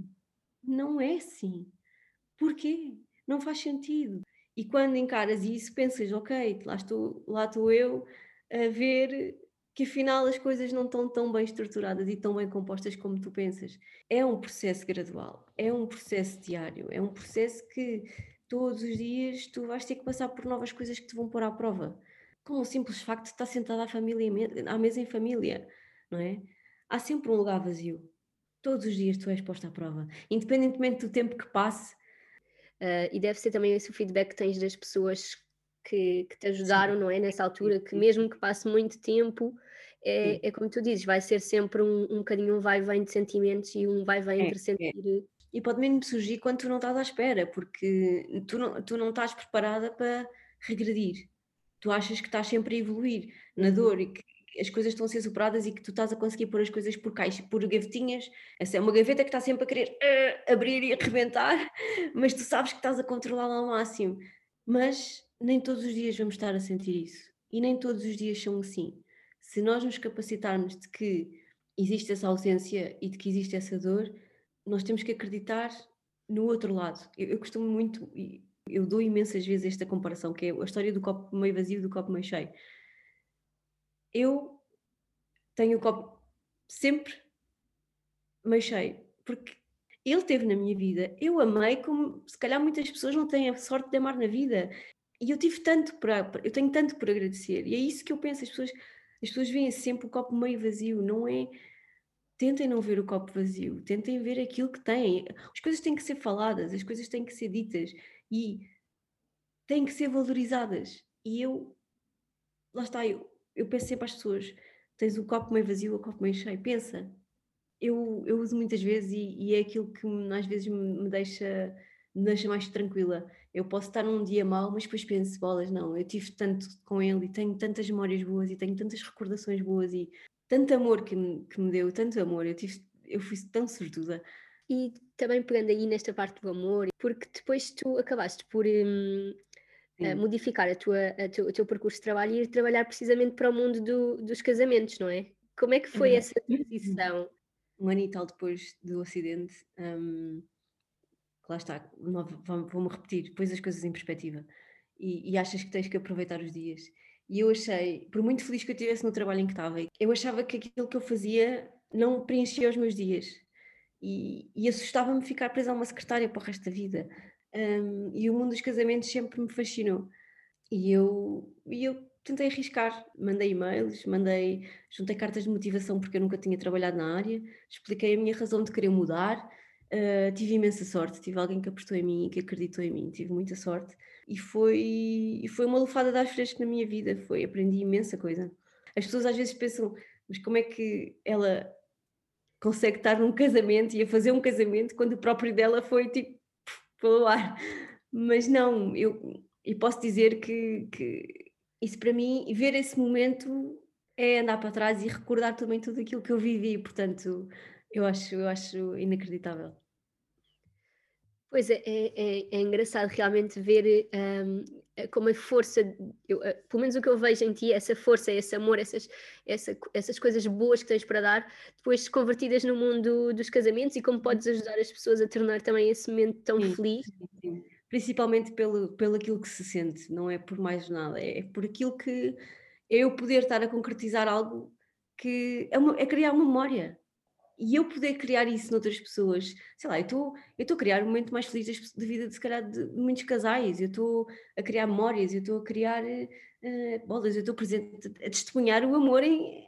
[0.63, 1.71] não é assim.
[2.37, 2.97] Porquê?
[3.27, 4.23] Não faz sentido.
[4.55, 8.05] E quando encaras isso, pensas, ok, lá estou, lá estou eu
[8.51, 9.37] a ver
[9.77, 13.31] que afinal as coisas não estão tão bem estruturadas e tão bem compostas como tu
[13.31, 13.77] pensas.
[14.09, 18.03] É um processo gradual, é um processo diário, é um processo que
[18.49, 21.43] todos os dias tu vais ter que passar por novas coisas que te vão pôr
[21.43, 22.01] à prova.
[22.43, 24.31] Com o simples facto de estar sentada à, família,
[24.65, 25.67] à mesa em família,
[26.09, 26.41] não é?
[26.89, 28.01] Há sempre um lugar vazio.
[28.61, 31.95] Todos os dias tu és posta à prova, independentemente do tempo que passe.
[32.81, 35.35] Uh, e deve ser também esse o feedback que tens das pessoas
[35.83, 36.99] que, que te ajudaram, sim.
[36.99, 37.19] não é?
[37.19, 39.55] Nessa altura, que mesmo que passe muito tempo,
[40.03, 43.73] é, é, como tu dizes, vai ser sempre um, um bocadinho um vai-vem de sentimentos
[43.75, 44.93] e um vai-vem é, entre sentir.
[44.95, 45.21] É.
[45.53, 49.09] E pode mesmo surgir quando tu não estás à espera, porque tu não, tu não
[49.09, 50.27] estás preparada para
[50.59, 51.29] regredir.
[51.79, 53.73] Tu achas que estás sempre a evoluir na uhum.
[53.73, 54.23] dor e que
[54.59, 56.95] as coisas estão a ser superadas e que tu estás a conseguir pôr as coisas
[56.95, 58.29] por caixa, por gavetinhas.
[58.59, 61.71] Essa é uma gaveta que está sempre a querer uh, abrir e arrebentar,
[62.13, 64.17] mas tu sabes que estás a controlá-la ao máximo.
[64.65, 67.29] Mas nem todos os dias vamos estar a sentir isso.
[67.51, 69.01] E nem todos os dias são assim.
[69.41, 71.29] Se nós nos capacitarmos de que
[71.77, 74.11] existe essa ausência e de que existe essa dor,
[74.65, 75.69] nós temos que acreditar
[76.27, 77.09] no outro lado.
[77.17, 78.09] Eu, eu costumo muito,
[78.67, 81.81] eu dou imensas vezes esta comparação, que é a história do copo meio vazio e
[81.81, 82.49] do copo meio cheio.
[84.13, 84.61] Eu
[85.55, 86.21] tenho o copo
[86.67, 87.13] sempre
[88.43, 89.55] meio cheio, porque
[90.05, 93.55] ele teve na minha vida, eu amei como se calhar muitas pessoas não têm a
[93.57, 94.69] sorte de amar na vida.
[95.19, 97.65] E eu tive tanto para, eu tenho tanto por agradecer.
[97.67, 98.71] E é isso que eu penso, as pessoas,
[99.21, 101.49] as pessoas veem sempre o copo meio vazio, não é?
[102.37, 105.25] Tentem não ver o copo vazio, tentem ver aquilo que têm.
[105.53, 107.91] As coisas têm que ser faladas, as coisas têm que ser ditas
[108.31, 108.59] e
[109.65, 111.03] têm que ser valorizadas.
[111.25, 111.75] E eu,
[112.73, 114.55] lá está, eu, eu penso sempre às pessoas:
[114.97, 116.61] tens o copo meio vazio ou o copo meio cheio?
[116.61, 117.11] Pensa.
[117.79, 121.75] Eu, eu uso muitas vezes e, e é aquilo que às vezes me, me deixa
[122.17, 123.29] me deixa mais tranquila.
[123.53, 127.01] Eu posso estar num dia mau, mas depois penso, bolas, não, eu tive tanto com
[127.01, 130.09] ele e tenho tantas memórias boas e tenho tantas recordações boas e
[130.47, 134.23] tanto amor que me, que me deu, tanto amor, eu, tive, eu fui tão sortuda.
[134.69, 139.33] E também pegando aí nesta parte do amor, porque depois tu acabaste por hum,
[140.15, 143.49] modificar a tua, a tu, o teu percurso de trabalho e ir trabalhar precisamente para
[143.49, 145.31] o mundo do, dos casamentos, não é?
[145.57, 147.29] Como é que foi essa transição?
[147.79, 150.43] Um ano e tal depois do acidente, um,
[151.49, 151.89] lá está,
[152.69, 154.45] vou-me repetir, pões as coisas em perspectiva
[154.99, 156.81] e, e, achas que tens que aproveitar os dias.
[157.29, 160.11] E eu achei, por muito feliz que eu estivesse no trabalho em que estava, eu
[160.11, 163.27] achava que aquilo que eu fazia não preenchia os meus dias
[164.01, 167.07] e, e assustava-me ficar presa a uma secretária para o resto da vida.
[167.57, 170.07] Um, e o mundo dos casamentos sempre me fascinou.
[170.71, 176.21] E eu, e eu tentei arriscar, mandei e-mails, mandei, juntei cartas de motivação porque eu
[176.21, 179.49] nunca tinha trabalhado na área, expliquei a minha razão de querer mudar
[179.87, 183.09] Uh, tive imensa sorte, tive alguém que apostou em mim e que acreditou em mim,
[183.09, 183.95] tive muita sorte
[184.27, 184.77] e foi,
[185.41, 188.51] e foi uma lufada de ar fresco na minha vida, foi, aprendi imensa coisa.
[188.97, 189.95] As pessoas às vezes pensam,
[190.27, 191.73] mas como é que ela
[192.59, 196.37] consegue estar num casamento e a fazer um casamento quando o próprio dela foi tipo
[196.99, 197.57] pelo ar?
[198.11, 203.79] Mas não, eu, eu posso dizer que, que isso para mim, ver esse momento
[204.15, 207.47] é andar para trás e recordar também tudo aquilo que eu vivi, portanto
[207.91, 209.75] eu acho, eu acho inacreditável.
[211.49, 214.63] Pois é, é, é, é engraçado realmente ver um,
[215.11, 215.81] como a força,
[216.27, 219.07] eu, eh, pelo menos o que eu vejo em ti, essa força, esse amor, essas,
[219.45, 224.01] essa, essas coisas boas que tens para dar, depois convertidas no mundo dos casamentos e
[224.01, 227.05] como podes ajudar as pessoas a tornar também esse momento tão sim, feliz.
[227.05, 227.63] Sim, sim.
[227.89, 231.95] Principalmente pelo, pelo aquilo que se sente, não é por mais nada, é por aquilo
[231.95, 232.35] que
[232.89, 234.73] eu poder estar a concretizar algo
[235.17, 236.99] que é, uma, é criar uma memória
[237.57, 241.07] e eu poder criar isso noutras pessoas, sei lá, eu estou eu a criar um
[241.07, 244.85] momento mais feliz da vida de se calhar de muitos casais, eu estou a criar
[244.85, 249.65] memórias, eu estou a criar uh, bolas, eu estou presente a testemunhar o amor em,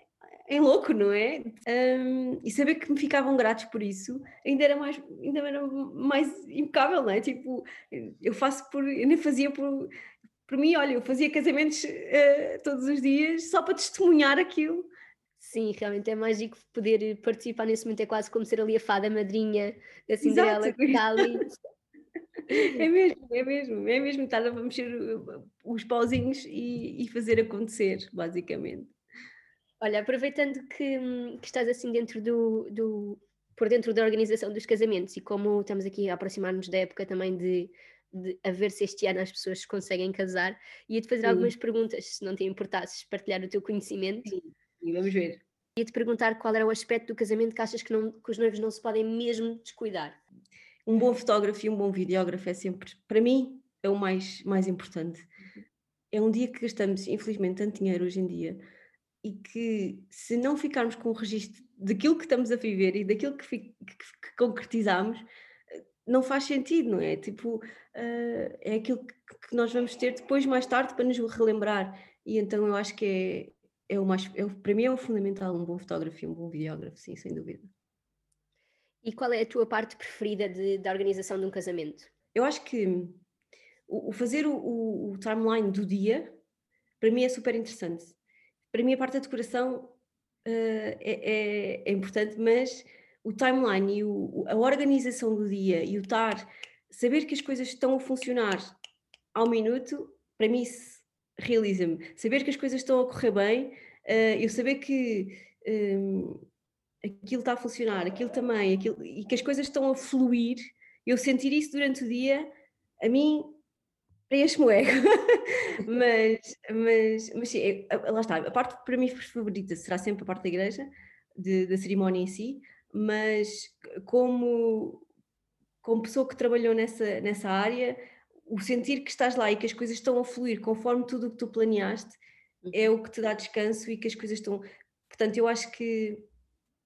[0.47, 1.43] em louco, não é?
[1.67, 6.47] Um, e saber que me ficavam gratos por isso ainda era mais, ainda era mais
[6.47, 7.19] impecável, não é?
[7.21, 7.63] Tipo,
[8.21, 9.89] eu faço por, eu nem fazia por,
[10.45, 14.87] por mim, olha, eu fazia casamentos uh, todos os dias só para testemunhar aquilo.
[15.49, 19.09] Sim, realmente é mágico poder participar nesse momento, é quase como ser ali a fada
[19.09, 19.75] madrinha
[20.07, 21.33] da Cinderela que está ali.
[22.49, 24.89] É mesmo, é mesmo, é mesmo estar a mexer
[25.63, 28.87] os pauzinhos e, e fazer acontecer, basicamente.
[29.79, 30.97] Olha, aproveitando que,
[31.39, 33.21] que estás assim dentro do, do,
[33.55, 37.37] por dentro da organização dos casamentos e como estamos aqui a aproximar-nos da época também
[37.37, 37.69] de,
[38.11, 41.27] de a ver se este ano as pessoas conseguem casar, ia-te fazer Sim.
[41.27, 44.27] algumas perguntas, se não te importasses partilhar o teu conhecimento.
[44.27, 44.41] Sim,
[44.81, 45.41] e vamos ver.
[45.77, 48.59] Ia-te perguntar qual era o aspecto do casamento que achas que, não, que os noivos
[48.59, 50.19] não se podem mesmo descuidar.
[50.85, 54.67] Um bom fotógrafo e um bom videógrafo é sempre, para mim, é o mais, mais
[54.67, 55.25] importante.
[56.11, 58.59] É um dia que gastamos, infelizmente, tanto dinheiro hoje em dia
[59.23, 63.37] e que se não ficarmos com o registro daquilo que estamos a viver e daquilo
[63.37, 65.23] que, que, que concretizamos,
[66.07, 67.15] não faz sentido, não é?
[67.15, 69.13] Tipo, uh, é aquilo que,
[69.47, 71.97] que, nós vamos ter depois, mais tarde, para nos relembrar.
[72.25, 73.53] E então eu acho que
[73.89, 76.49] é, o mais, é, para mim é o fundamental um bom fotógrafo e um bom
[76.49, 77.63] videógrafo, sim, sem dúvida.
[79.03, 82.03] E qual é a tua parte preferida de, da organização de um casamento?
[82.35, 82.85] Eu acho que
[83.87, 86.33] o, o fazer o, o, o timeline do dia,
[86.99, 88.05] para mim é super interessante
[88.71, 89.89] para mim a parte da decoração uh,
[90.47, 92.83] é, é, é, importante, mas
[93.23, 94.01] o timeline e
[94.49, 96.47] a organização do dia e o estar,
[96.89, 98.57] saber que as coisas estão a funcionar
[99.33, 100.98] ao minuto, para mim isso
[101.39, 101.99] realiza-me.
[102.15, 106.39] Saber que as coisas estão a correr bem, uh, eu saber que um,
[107.03, 110.57] aquilo está a funcionar, aquilo também, aquilo, e que as coisas estão a fluir,
[111.05, 112.49] eu sentir isso durante o dia,
[113.01, 113.43] a mim
[114.27, 114.91] preenche-me o ego.
[115.87, 118.37] mas, mas, mas sim, lá está.
[118.37, 120.87] A parte para mim favorita será sempre a parte da igreja,
[121.35, 122.61] de, da cerimónia em si,
[122.93, 123.69] mas
[124.05, 125.01] como,
[125.81, 127.97] como pessoa que trabalhou nessa, nessa área,
[128.49, 131.31] o sentir que estás lá e que as coisas estão a fluir conforme tudo o
[131.31, 132.17] que tu planeaste
[132.73, 134.61] é o que te dá descanso e que as coisas estão.
[135.07, 136.17] Portanto, eu acho que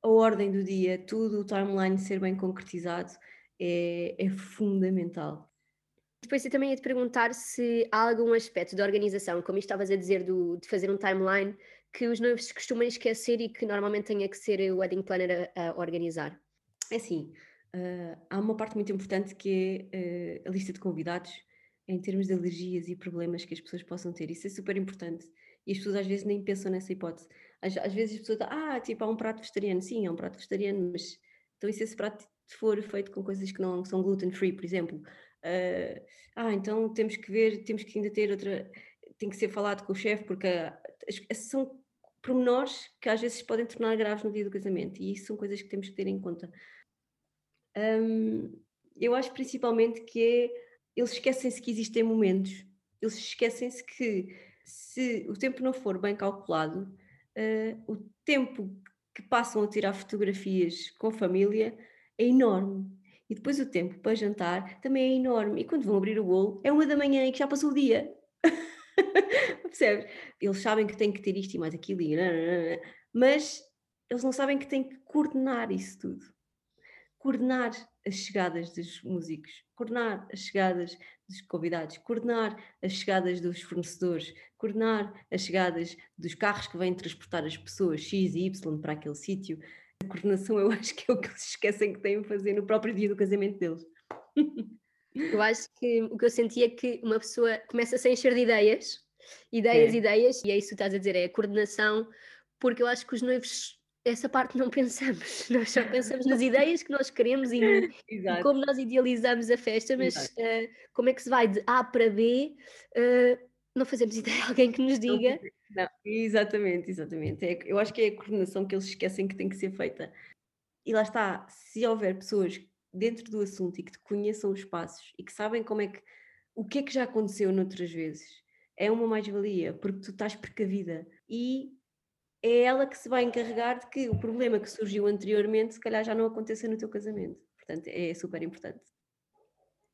[0.02, 3.12] a ordem do dia, tudo, o timeline ser bem concretizado
[3.60, 5.49] é, é fundamental.
[6.21, 9.95] Depois eu também ia te perguntar se há algum aspecto da organização, como estavas a
[9.95, 11.56] dizer, do, de fazer um timeline,
[11.91, 15.69] que os noivos costumam esquecer e que normalmente tenha que ser o wedding planner a,
[15.69, 16.39] a organizar.
[16.91, 17.34] É assim,
[17.76, 21.32] uh, há uma parte muito importante que é uh, a lista de convidados,
[21.88, 24.32] em termos de alergias e problemas que as pessoas possam ter.
[24.32, 25.30] Isso é super importante.
[25.65, 27.28] E as pessoas às vezes nem pensam nessa hipótese.
[27.62, 29.82] Às, às vezes as pessoas dizem, ah, tipo, há um prato vegetariano.
[29.82, 31.17] Sim, há um prato vegetariano, mas
[31.58, 32.28] então e se esse prato
[32.60, 34.98] for feito com coisas que não são gluten free, por exemplo?
[34.98, 38.69] Uh, ah, então temos que ver, temos que ainda ter outra,
[39.17, 41.80] tem que ser falado com o chefe, porque as, são
[42.22, 45.62] pormenores que às vezes podem tornar graves no dia do casamento e isso são coisas
[45.62, 46.52] que temos que ter em conta.
[47.78, 48.62] Um,
[48.96, 50.50] eu acho principalmente que é,
[50.95, 52.65] eles esquecem-se que existem momentos,
[53.01, 56.82] eles esquecem-se que se o tempo não for bem calculado,
[57.38, 58.75] uh, o tempo
[59.13, 61.77] que passam a tirar fotografias com a família
[62.17, 62.89] é enorme
[63.29, 65.62] e depois o tempo para jantar também é enorme.
[65.62, 67.73] E quando vão abrir o bolo, é uma da manhã e que já passou o
[67.73, 68.13] dia.
[69.63, 70.06] Percebes?
[70.39, 72.15] Eles sabem que têm que ter isto e mais aquilo, e...
[73.12, 73.63] mas
[74.10, 76.23] eles não sabem que têm que coordenar isso tudo.
[77.17, 77.71] Coordenar
[78.06, 85.13] as chegadas dos músicos, coordenar as chegadas dos convidados, coordenar as chegadas dos fornecedores, coordenar
[85.32, 89.60] as chegadas dos carros que vêm transportar as pessoas X e Y para aquele sítio,
[90.04, 92.66] a coordenação eu acho que é o que eles esquecem que têm a fazer no
[92.66, 93.86] próprio dia do casamento deles.
[95.16, 98.34] Eu acho que o que eu senti é que uma pessoa começa a se encher
[98.34, 99.00] de ideias,
[99.52, 99.98] ideias, é.
[99.98, 102.08] ideias, e é isso que estás a dizer, é a coordenação,
[102.60, 106.84] porque eu acho que os noivos, essa parte não pensamos, nós só pensamos nas ideias
[106.84, 107.62] que nós queremos e,
[108.10, 111.84] e como nós idealizamos a festa, mas uh, como é que se vai de A
[111.84, 112.56] para B,
[112.98, 115.39] uh, não fazemos ideia, alguém que nos diga.
[115.72, 117.46] Não, exatamente, exatamente.
[117.46, 120.13] É, eu acho que é a coordenação que eles esquecem que tem que ser feita.
[120.86, 122.62] E lá está, se houver pessoas
[122.94, 126.02] dentro do assunto e que conheçam os passos e que sabem como é que
[126.56, 128.44] o que é que já aconteceu noutras vezes,
[128.78, 131.72] é uma mais-valia, porque tu estás precavida e
[132.43, 136.03] é ela que se vai encarregar de que o problema que surgiu anteriormente, se calhar
[136.03, 137.39] já não aconteça no teu casamento.
[137.58, 138.84] Portanto, é super importante.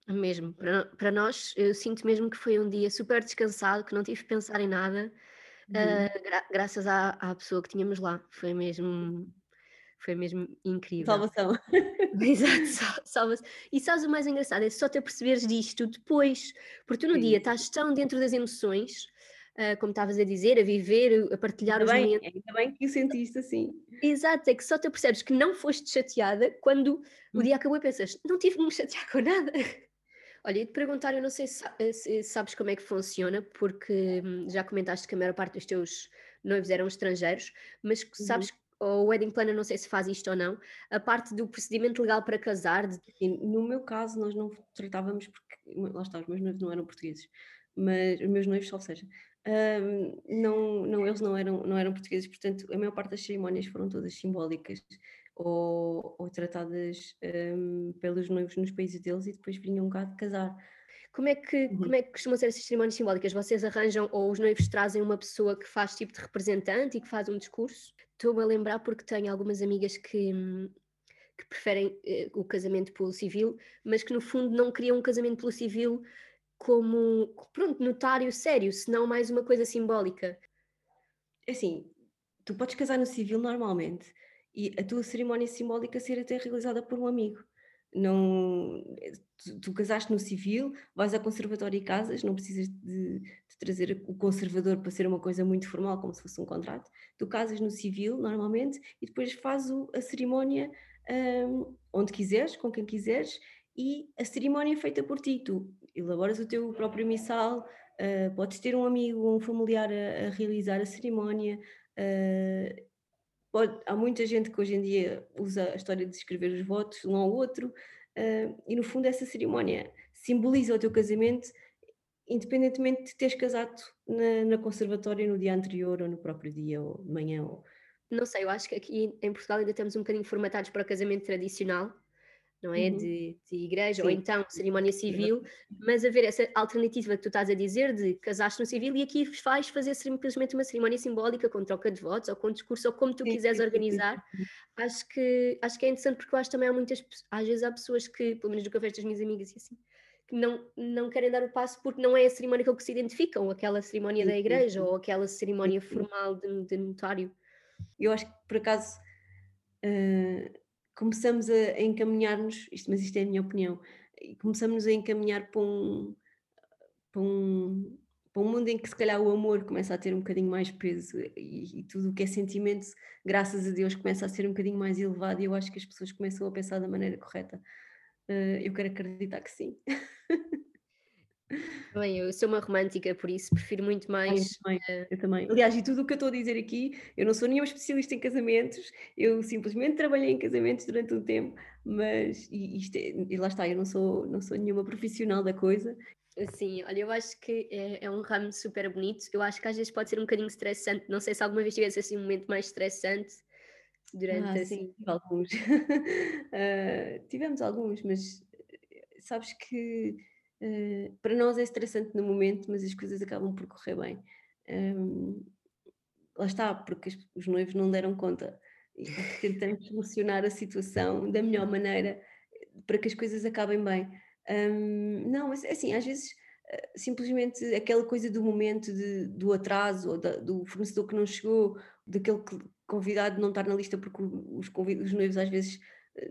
[0.07, 4.03] Mesmo, para, para nós, eu sinto mesmo que foi um dia super descansado, que não
[4.03, 5.13] tive que pensar em nada,
[5.69, 8.19] uh, gra graças à, à pessoa que tínhamos lá.
[8.31, 9.31] Foi mesmo,
[9.99, 11.05] foi mesmo incrível.
[11.05, 11.53] Salvação.
[12.19, 13.43] Exato, salva-se.
[13.71, 14.63] E sabes o mais engraçado?
[14.63, 16.53] É só te perceberes disto depois,
[16.87, 17.27] porque tu no Sim.
[17.27, 19.07] dia estás tão dentro das emoções,
[19.59, 22.27] uh, como estavas a dizer, a viver, a partilhar ainda os bem, momentos.
[22.35, 23.73] Ainda bem que o sentiste assim.
[24.01, 27.39] Exato, é que só te percebes que não foste chateada quando hum.
[27.39, 29.51] o dia acabou e pensas, não tive que me chatear com nada.
[30.45, 31.45] Olha, e te perguntar, eu não sei
[31.79, 35.55] eh, se, sabes como é que funciona, porque hum, já comentaste que a maior parte
[35.55, 36.09] dos teus
[36.41, 37.51] noivos eram estrangeiros,
[37.83, 38.09] mas uhum.
[38.13, 40.57] sabes, ou o wedding planner, não sei se faz isto ou não,
[40.89, 42.87] a parte do procedimento legal para casar.
[42.87, 42.99] De...
[43.21, 47.27] no meu caso, nós não tratávamos, porque lá está, os meus noivos não eram portugueses,
[47.75, 49.05] mas os meus noivos, ou seja,
[49.47, 53.65] um, não, não, eles não eram, não eram portugueses, portanto, a maior parte das cerimónias
[53.67, 54.83] foram todas simbólicas
[55.35, 57.15] ou, ou tratadas
[57.55, 60.55] um, pelos noivos nos países deles e depois vinham cá de casar.
[61.11, 61.77] Como é, que, uhum.
[61.77, 63.33] como é que costumam ser essas cerimónias simbólicas?
[63.33, 67.07] Vocês arranjam ou os noivos trazem uma pessoa que faz tipo de representante e que
[67.07, 67.93] faz um discurso?
[68.11, 70.31] Estou-me a lembrar porque tenho algumas amigas que,
[71.37, 75.37] que preferem eh, o casamento pelo civil, mas que no fundo não queriam um casamento
[75.37, 76.03] pelo civil
[76.59, 80.37] como, pronto, notário sério, senão mais uma coisa simbólica.
[81.47, 81.89] É assim,
[82.45, 84.13] tu podes casar no civil normalmente
[84.53, 87.39] e a tua cerimónia simbólica ser até realizada por um amigo.
[87.95, 88.83] Não,
[89.43, 94.03] tu, tu casaste no civil, vais ao conservatório e casas, não precisas de, de, trazer
[94.07, 96.91] o conservador para ser uma coisa muito formal, como se fosse um contrato.
[97.17, 100.69] Tu casas no civil, normalmente, e depois fazes a cerimónia
[101.47, 103.39] um, onde quiseres, com quem quiseres,
[103.75, 105.39] e a cerimónia é feita por ti.
[105.39, 107.67] Tu elaboras o teu próprio missal,
[107.99, 111.59] uh, podes ter um amigo, um familiar a, a realizar a cerimónia.
[111.97, 112.81] Uh,
[113.51, 117.03] pode, há muita gente que hoje em dia usa a história de escrever os votos
[117.05, 121.47] um ao outro, uh, e no fundo essa cerimónia simboliza o teu casamento,
[122.27, 127.03] independentemente de teres casado na, na conservatória no dia anterior ou no próprio dia ou
[127.03, 127.43] de manhã.
[127.43, 127.63] Ou...
[128.11, 130.85] Não sei, eu acho que aqui em Portugal ainda estamos um bocadinho formatados para o
[130.85, 131.91] casamento tradicional,
[132.61, 132.89] não é?
[132.89, 132.97] Uhum.
[132.97, 134.07] De, de, igreja, Sim.
[134.07, 135.41] ou então cerimónia civil,
[135.79, 139.23] mas haver essa alternativa que tu estás a dizer de casaste no civil e aqui
[139.43, 143.13] vais fazer simplesmente uma cerimónia simbólica com troca de votos ou com discurso ou como
[143.13, 143.31] tu Sim.
[143.31, 144.23] quiseres organizar.
[144.75, 147.63] Acho que, acho que é interessante porque eu acho que também há muitas, às vezes
[147.63, 149.77] há pessoas que, pelo menos do que eu vejo das minhas amigas e assim,
[150.27, 152.91] que não, não querem dar o passo porque não é a cerimónia com que se
[152.91, 157.31] identificam, aquela cerimónia da igreja ou aquela cerimónia formal de, de notário.
[157.97, 158.99] Eu acho que por acaso.
[159.81, 160.58] Uh
[160.99, 163.79] começamos a, encaminhar-nos, isto, mas isto é a minha opinião,
[164.41, 166.13] começamos a encaminhar para um,
[167.09, 167.97] para um,
[168.33, 170.69] para um mundo em que se calhar o amor começa a ter um bocadinho mais
[170.69, 172.85] peso e, e tudo o que é sentimento,
[173.25, 175.85] graças a Deus, começa a ser um bocadinho mais elevado e eu acho que as
[175.85, 177.61] pessoas começam a pensar da maneira correta.
[178.29, 179.77] Uh, eu quero acreditar que sim.
[181.93, 184.51] Bem, eu sou uma romântica, por isso prefiro muito mais.
[184.51, 185.07] Eu também, uh...
[185.09, 185.47] eu também.
[185.49, 188.13] Aliás, e tudo o que eu estou a dizer aqui, eu não sou nenhuma especialista
[188.13, 193.37] em casamentos, eu simplesmente trabalhei em casamentos durante um tempo, mas e, isto é, e
[193.37, 195.97] lá está, eu não sou, não sou nenhuma profissional da coisa.
[196.53, 199.25] Sim, olha, eu acho que é, é, um ramo super bonito.
[199.33, 201.05] Eu acho que às vezes pode ser um bocadinho estressante.
[201.09, 203.33] Não sei se alguma vez tivesse assim um momento mais estressante
[204.13, 204.65] durante ah, assim.
[204.65, 205.49] Sim, alguns.
[205.51, 208.41] uh, tivemos alguns, mas
[209.19, 210.15] sabes que
[210.61, 214.23] Uh, para nós é estressante no momento, mas as coisas acabam por correr bem.
[214.69, 215.43] Um,
[216.37, 218.59] lá está, porque os noivos não deram conta
[218.95, 219.05] e
[219.41, 222.21] tentamos solucionar a situação da melhor maneira
[222.85, 224.09] para que as coisas acabem bem.
[224.49, 226.35] Um, não, mas é assim, às vezes
[226.69, 231.25] eh, simplesmente aquela coisa do momento de, do atraso ou da, do fornecedor que não
[231.25, 232.41] chegou, daquele
[232.87, 235.79] convidado não estar na lista porque os, os noivos às vezes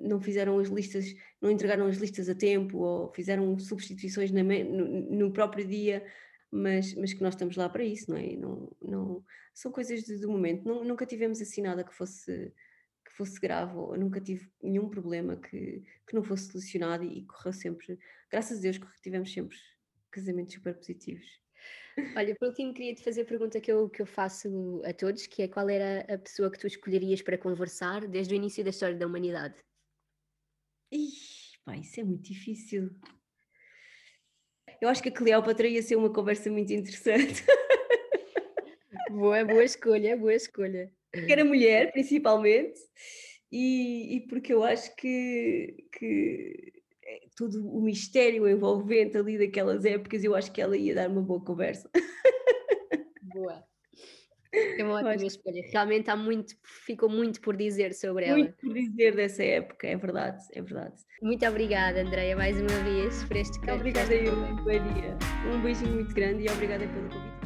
[0.01, 5.11] não fizeram as listas, não entregaram as listas a tempo ou fizeram substituições na, no,
[5.11, 6.05] no, próprio dia,
[6.51, 8.37] mas, mas que nós estamos lá para isso, não é?
[8.37, 9.25] Não, não,
[9.55, 10.65] são coisas do, momento.
[10.65, 12.53] Nunca tivemos assim nada que fosse,
[13.05, 17.27] que fosse grave, ou nunca tive nenhum problema que, que não fosse solucionado e, e
[17.27, 17.99] correu sempre,
[18.31, 19.57] graças a Deus, que tivemos sempre
[20.11, 21.27] casamentos super positivos.
[22.17, 25.27] Olha, por último, queria te fazer a pergunta que eu, que eu faço a todos,
[25.27, 28.71] que é qual era a pessoa que tu escolherias para conversar desde o início da
[28.71, 29.57] história da humanidade?
[30.91, 31.11] Ih,
[31.65, 32.91] pá, isso é muito difícil.
[34.81, 37.45] Eu acho que a Cleópatra ia ser uma conversa muito interessante.
[39.11, 40.93] boa, boa escolha, boa escolha.
[41.13, 42.79] Porque era mulher, principalmente,
[43.51, 46.73] e, e porque eu acho que, que
[47.03, 51.23] é todo o mistério envolvente ali daquelas épocas, eu acho que ela ia dar uma
[51.23, 51.91] boa conversa.
[53.23, 53.68] Boa.
[54.79, 55.63] É uma ótima escolha.
[55.73, 56.55] Realmente há muito,
[56.85, 58.39] ficou muito por dizer sobre ela.
[58.39, 60.95] Muito por dizer dessa época, é verdade, é verdade.
[61.23, 65.17] Muito obrigada, Andreia, mais uma vez por este Obrigada eu, Maria.
[65.53, 67.38] Um beijinho muito grande e obrigada pelo convite.